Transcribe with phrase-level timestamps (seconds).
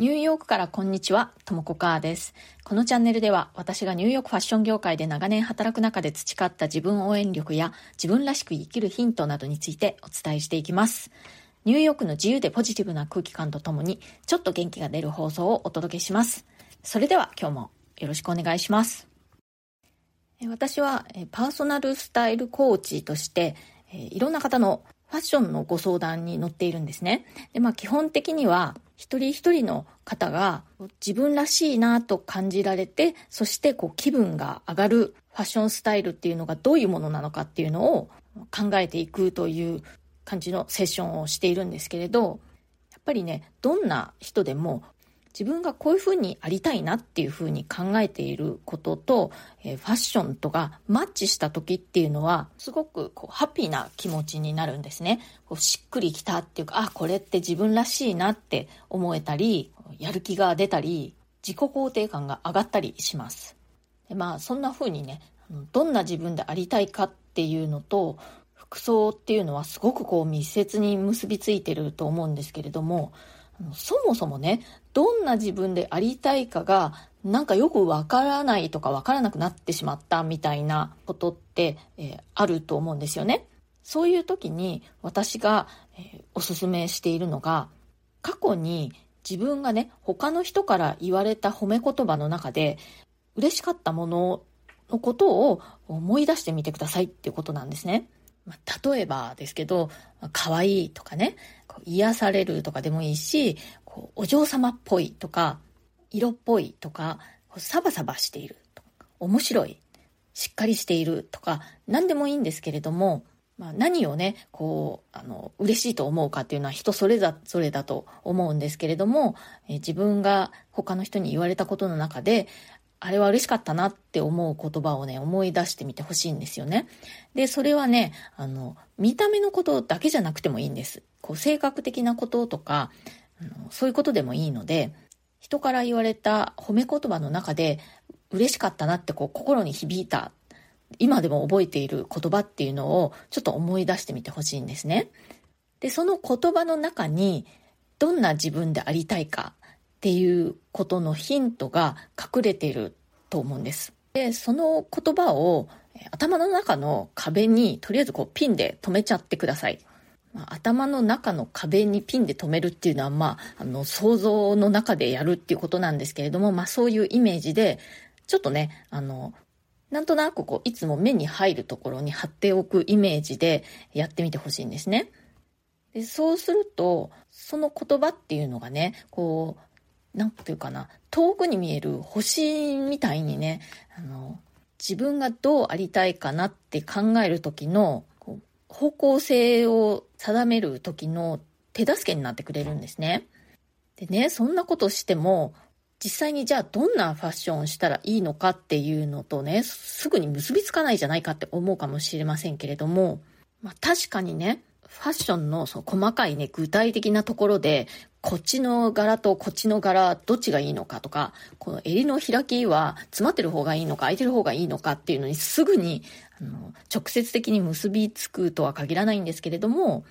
[0.00, 2.32] ニューヨークからこんにちは、ともこかーです。
[2.64, 11.10] このチャンネルでは私がニューヨークファッション業界で長年働く中で培った自分応援力や自分らしく生きるヒントなどについてお伝えしていきます。
[11.66, 16.46] ニューヨークの自由でポジティブな空気感とともにちょっと元気が出る放送をお届けします。
[16.82, 19.06] それでは今日もよろしくお願いします。
[20.48, 23.54] 私はパーソナルスタイルコーチとして
[23.92, 27.26] いろんな方のファッションのご相談に乗っているんですね。
[27.52, 30.62] で、まあ基本的には一人一人の方が
[31.04, 38.10] 自分らしいなと感じられて、そしてこう気分が上がるファッションスタイルっていうのがどういうものなのかっていうのを
[38.50, 39.82] 考えていくという
[40.26, 42.40] 感じのセッションをしているんですけれど、
[42.92, 44.82] やっぱりね、どんな人でも
[45.32, 49.30] 自分がこういう風にありたいなっていう風に考えていることと、
[49.62, 55.20] えー、ファッションとかマッチした時っていうのは、すごくこうハッピーな気持ちになるんですね。
[55.46, 61.14] こうしっくりきたっていうか、あ、これって自分らしいなって思えたり、やる気が出たり、
[61.46, 63.56] 自己肯定感が上がったりします。
[64.08, 65.20] でまあ、そんな風にね、
[65.72, 68.18] どんな自分でありたいかっていうのと、
[68.54, 73.12] 服装っていうのはすごくこう密接に結びついてると思うんですけれども、
[73.74, 74.60] そもそもね、
[74.92, 83.46] どんな自分でありたいかが、なんかよくわからないとかわからなくなってしまったみたいなことって、えー、あると思うんですよね。
[83.82, 85.66] そういう時に私が、
[85.98, 87.68] えー、おすすめしているのが、
[88.22, 88.92] 過去に
[89.28, 92.78] 自分がね、他の人から言われた褒め言葉の中で、
[93.36, 94.42] 嬉しかったもの
[94.88, 98.08] のことを思い出してみてくださいっていうことなんですね。
[98.84, 99.90] 例えばですけど、
[100.32, 101.36] 可愛いとかね、
[101.84, 103.56] 癒されるとかでもいいし、
[103.90, 105.58] こうお嬢様っぽいとか、
[106.10, 107.18] 色っぽいとか、
[107.56, 108.88] サバサバしているとか、
[109.18, 109.80] 面白い、
[110.32, 113.24] しっかりしているとか、何でもいいんですけれども、
[113.58, 119.34] まあ、何をね、こう、あの、嬉しいと思うかっていうのは人それぞれだと思うんですけれども、
[119.68, 122.46] え自分が他の人に言われたことの中で、
[123.00, 126.86] あれは嬉しかったなって思う言葉をね、思い出してみてほしいんですよね。
[127.34, 131.02] で、それはね、あの、見た目のことだけじゃなくてもいいんです。
[131.20, 132.90] こう、性格的なこととか、
[133.70, 134.92] そういうことでもいいので、
[135.38, 137.78] 人から言われた褒め言葉の中で、
[138.30, 140.32] 嬉しかったなってこう、心に響いた、
[140.98, 145.08] 今でも覚えている言葉っていうのを、ちょっと思い出してみてほしいんですね。
[145.80, 147.46] で、その言葉の中に、
[147.98, 152.96] どんな自分でありたいかっていうことのヒントが隠れている
[153.28, 153.92] と思うんです。
[154.12, 155.68] で、その言葉を
[156.10, 159.78] 頭の中の壁にとりあえずこうピンで止めちゃってください。
[160.32, 167.78] まあ、頭の中の壁にピンで止めるっていうのは、まあ、あの、想像の中でやるっていうことなんですけれども、まあ、そういうイメージで、
[168.26, 169.34] ちょっとね、あの、
[169.90, 175.10] なんとなくこう、いつも目に入るところに貼っておくイメージでやってみてほしいんですね。
[175.92, 179.56] でそうすると、その言葉っていうのがね、こ
[180.14, 183.60] う、なんていうかな、遠くに見える星みたいにね、
[183.96, 184.38] あの、
[184.78, 188.04] 自分がどうありたいかなって考える時の、
[188.70, 191.40] 方向性を定める時の
[191.72, 193.26] 手助けになってくれるんですね。
[193.96, 195.52] でね、そんなことしても、
[196.02, 203.20] 実際にじゃあどんなファッションをしたらいいのかっていうのとね、すぐに結びつかないじゃないかって思うかもしれませんけれども、
[203.60, 207.86] まあ確かにね、ファッションのその細かいね、具体的なところで、
[208.20, 216.02] こっちの柄とこっちの柄、どっちがいいのかとか、この襟の開きは詰まってる方がいいのか、開いてる方がいいのかっていうのにすぐに、
[216.40, 220.04] あの、直接的に結びつくとは限らないんですけれども、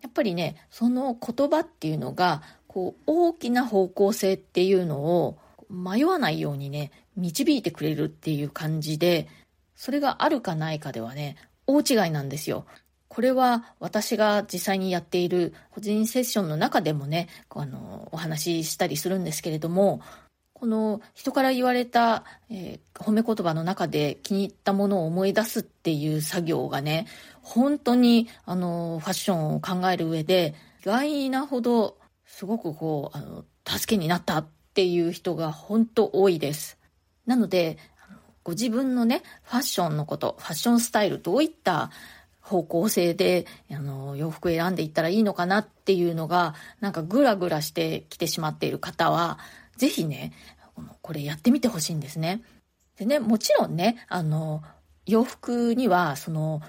[0.00, 9.28] やっぱりね、その言葉っていうのが、こう、大きな方向性っていうのを迷わないようにね、導いてくれるっていう感じで、
[9.74, 12.66] それがあるかないかではね、大違いなんですよ。
[13.12, 20.00] これは私が実際にやっている個人セッションの中でもね、あの、お話ししたりするんですけれども、
[20.54, 27.06] この人から言われた、えー、褒め言葉の中で気に入ったものを思い出すっていう作業がね、
[27.42, 36.78] 本当にあの、ファッションを考える上で、意外なほどすごくこう、あの、助けになったっていう人が本当多いです。
[37.26, 37.76] なので、
[38.42, 41.90] ご自分のね、ファッションのこと、ファッションスタイル、どういった
[42.52, 49.38] 方向性で、あの、洋服選んでいったらいいのかなっていうのが、なんかグラグラしてきてしまっている方は、
[49.76, 50.32] ぜひね、
[51.00, 52.42] これやってみてほしいんですね。
[52.98, 54.62] でね、もちろんね、あの、
[55.06, 56.60] 洋服には、その、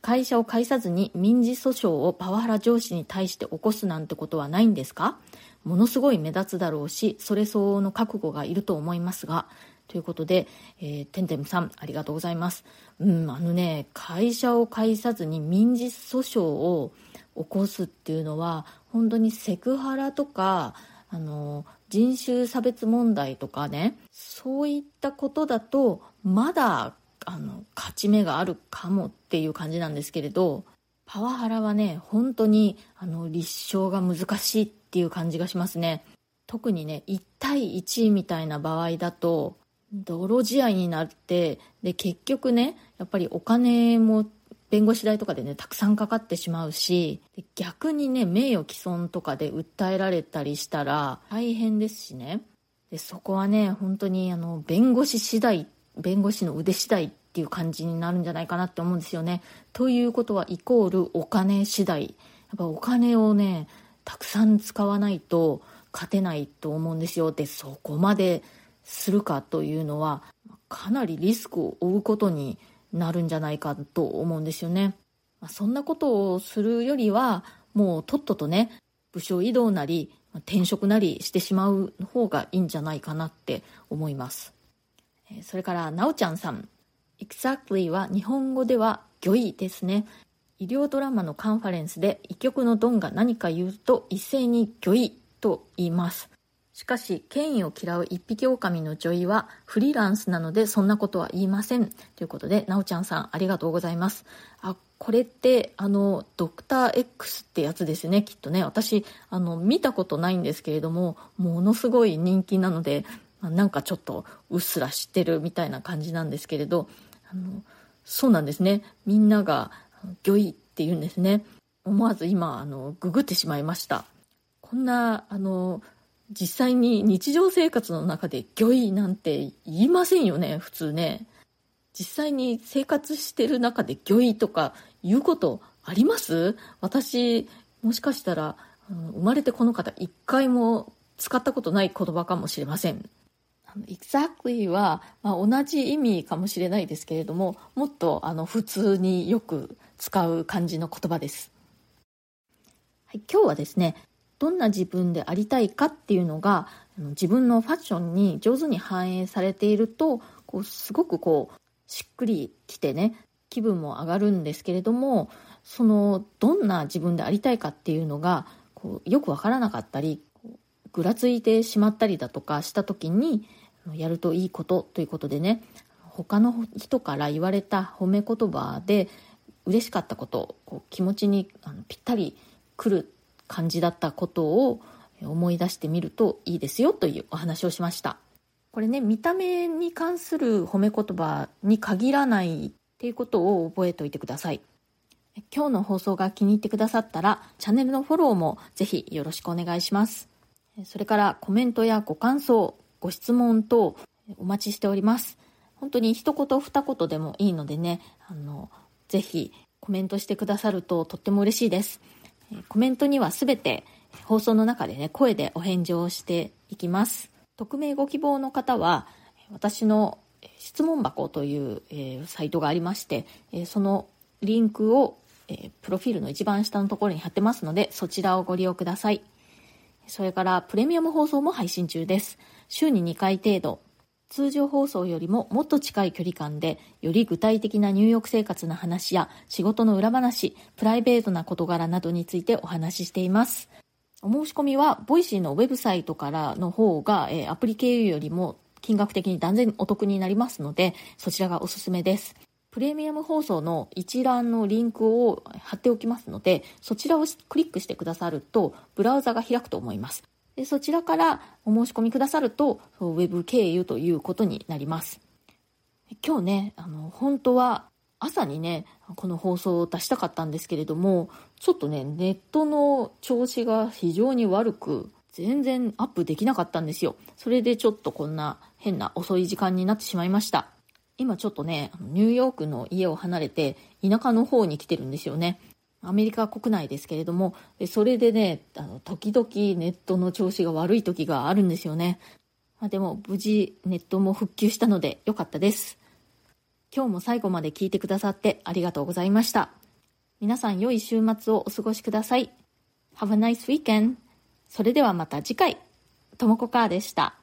[0.02, 5.18] 会社を介さずに民事訴訟をパワハラ上司に対して起こすなんてことはないんですか？
[5.64, 9.48] ものすごい目立つだろうし、それ相応の覚悟がいると思いますが、
[9.88, 10.48] ということで、
[10.80, 12.64] えー、てんてんさん、ありがとうございます。
[13.00, 16.92] うん、あのね、会社を介さずに民事訴訟を
[17.36, 20.76] 起こすっていうのは、本当にセクハラとか、
[21.10, 26.94] あの、人種差別問題とかね、そういったことだと、まだ、
[27.26, 30.66] あの、勝ち目があるかもっていう感じなんですけれど、
[31.06, 36.04] パワハラはね、本当に、あの、立証が難しいっていう感じがしますね。
[36.48, 39.58] 特にね、1対1みたいな場合だと、
[39.94, 44.26] 泥仕合になってで結局ねやっぱりお金も
[44.70, 47.22] 弁護士代とかでねたくさんかかってしまうし
[47.56, 52.42] 逆にね名誉毀損とかで訴えられたりしたら大変ですしね
[52.92, 55.66] でそこはね本当にあの弁護士次第っ
[56.00, 59.42] 弁護士の腕次第っていう感じになるんじゃないかなって思うんですよね
[59.74, 63.68] ということはイコールお金次第やっぱお金をね
[64.04, 65.62] たくさん使わないと
[65.94, 68.42] 勝てないと思うんですよでそこまで
[68.84, 70.24] するかというのは
[70.68, 72.58] かなりリスクを負うことに
[72.94, 74.96] なるんじゃないかと思うんですよね。
[75.42, 78.72] ま、そんなことをするよりはもうとっととね
[79.12, 84.59] 部署移動なり転職なりしてしまう方がいいんじゃないかなって思います。
[85.44, 86.68] それからなおちゃんさん
[87.20, 90.06] Exactly は日本語では魚意ですね。
[90.58, 96.30] 医療ドラマのカンファレンスで一曲のドンが何か言うと一斉に魚意と言います。
[96.74, 101.90] しかし、権威を嫌う一匹狼の女医はフリーランスなのでそんなことは言いません。
[102.16, 104.26] ということで、なおちゃんさんありがとうございます。
[104.62, 108.64] あ、これって、あの、ドクター X ってやつですね、きっとね。
[108.64, 113.06] 私、あの、見たことないんですけれども、ものすごい人気なので、
[113.42, 116.90] あなんかちょっとうっすら知ってるみたいな感じなんですけれど、
[117.32, 117.64] あの、
[118.04, 118.82] そうなんですね。
[119.06, 119.72] みんなが、
[120.24, 121.44] 魚医って言うんですね。
[121.86, 124.06] 思わず今、あの、ググってしまいました。
[124.62, 125.82] こんな、あの、
[126.32, 131.26] 実際に日常生活の中で魚意なんて言いませんよね、普通ね。
[131.94, 136.56] 実際に生活してる中で魚意とか言うことあります？
[136.82, 137.50] 私、
[137.82, 138.56] もしかしたら、
[138.90, 143.10] 生まれてこの方一回も使ったことない言葉かもしれません。
[143.88, 151.52] Exactly は、まあ、同じ意味かもしれないですけれども、もっとあの普通によく使う感じの言葉です。
[153.06, 153.96] はい、今日はですね、
[154.40, 161.58] どんな自分でありたいかっていうのが自分のファッションに上手に反映されているとこうすごくこう
[161.92, 163.16] しっくりきてね
[163.50, 165.30] 気分も上がるんですけれども
[165.64, 170.22] そのどんな自分でありたいかっていうのがこうよくわからなかったり
[170.92, 173.48] ぐらついてしまったりだとかした時に
[173.96, 175.64] やるといいことということでね
[176.04, 179.08] 他の人から言われた褒め言葉で
[179.66, 182.36] 嬉しかったことこう気持ちにあのぴったり
[182.76, 183.14] くる
[183.48, 184.82] 感じだったことを
[185.22, 188.18] 思い出してみるといいですよというお話をしました。
[188.72, 194.62] これね、見た目に関する褒め言葉に限らないっていうことを覚えておいてください。
[195.54, 200.30] 今日の放送が気に入ってくださったら、チャンネルのフォローもぜひよろしくお願いします。
[200.86, 203.96] それからコメントやご感想、ご質問等
[204.38, 205.38] お待ちしております。
[205.76, 208.70] 本当に一言二言でもいいのでね、あの、
[209.08, 212.02] ぜひコメントしてくださるととっても嬉しいです。
[212.68, 213.86] コメントにはすべて
[214.26, 217.32] 放送の中でね、声でお返事をしていきます。
[217.58, 219.08] 匿名ご希望の方は、
[219.52, 220.18] 私の
[220.58, 224.08] 質問箱という、えー、サイトがありまして、えー、その
[224.42, 225.18] リンクを
[225.50, 229.22] えー、プロフィールの一番下のところに貼ってますので、そちらをご利用ください。
[230.10, 232.38] それからプレミアム放送も配信中です。
[232.68, 233.80] 週に2回程度。
[234.30, 243.70] 通常放送よりももっと近い距離感で、より具体的なニューヨーク生活の話や仕事の裏話、プライベートな事柄などについてお話ししています。
[244.22, 252.36] お申し込みは、 Voicy のウェブサイトからの方が、えー、アプリ経由よりも金額的に断然お得になりますので、そちらがおすすめです。
[252.72, 260.24] プレミアム放送の一覧のリンクを貼っておきますので、そちらをクリックしてくださると、ブラウザが開くと思います。
[260.56, 265.20] でそちらからお申し込みくださると、ウェブ経由ということになります。
[266.26, 267.86] 今日ね、あの、本当は
[268.20, 268.86] 朝にね、
[269.16, 277.16] この放送を出したかったんですけれども、ちょっとね、ネットの調子が非常に悪く、全然アップできなかったんですよ。
[277.38, 280.79] それでちょっとこんな変な遅い時間になってしまいました。
[281.20, 285.60] 今ちょっとね、ニューヨークの家を離れて田舎の方に来てるんですよね。
[286.02, 287.54] アメリカ国内ですけれども、
[287.88, 289.48] それでね、あの時々
[289.78, 292.20] ネットの調子が悪い時があるんですよね。
[292.80, 295.98] まあ、でも無事ネットも復旧したので良かったです。
[296.96, 299.72] 今日も最後まで聞いてくださってありがとうございました。
[300.40, 302.50] 皆さん良い週末をお過ごしください。
[303.18, 304.16] Have a nice weekend!
[304.70, 305.78] それではまた次回。
[306.38, 307.36] ともこかーでした。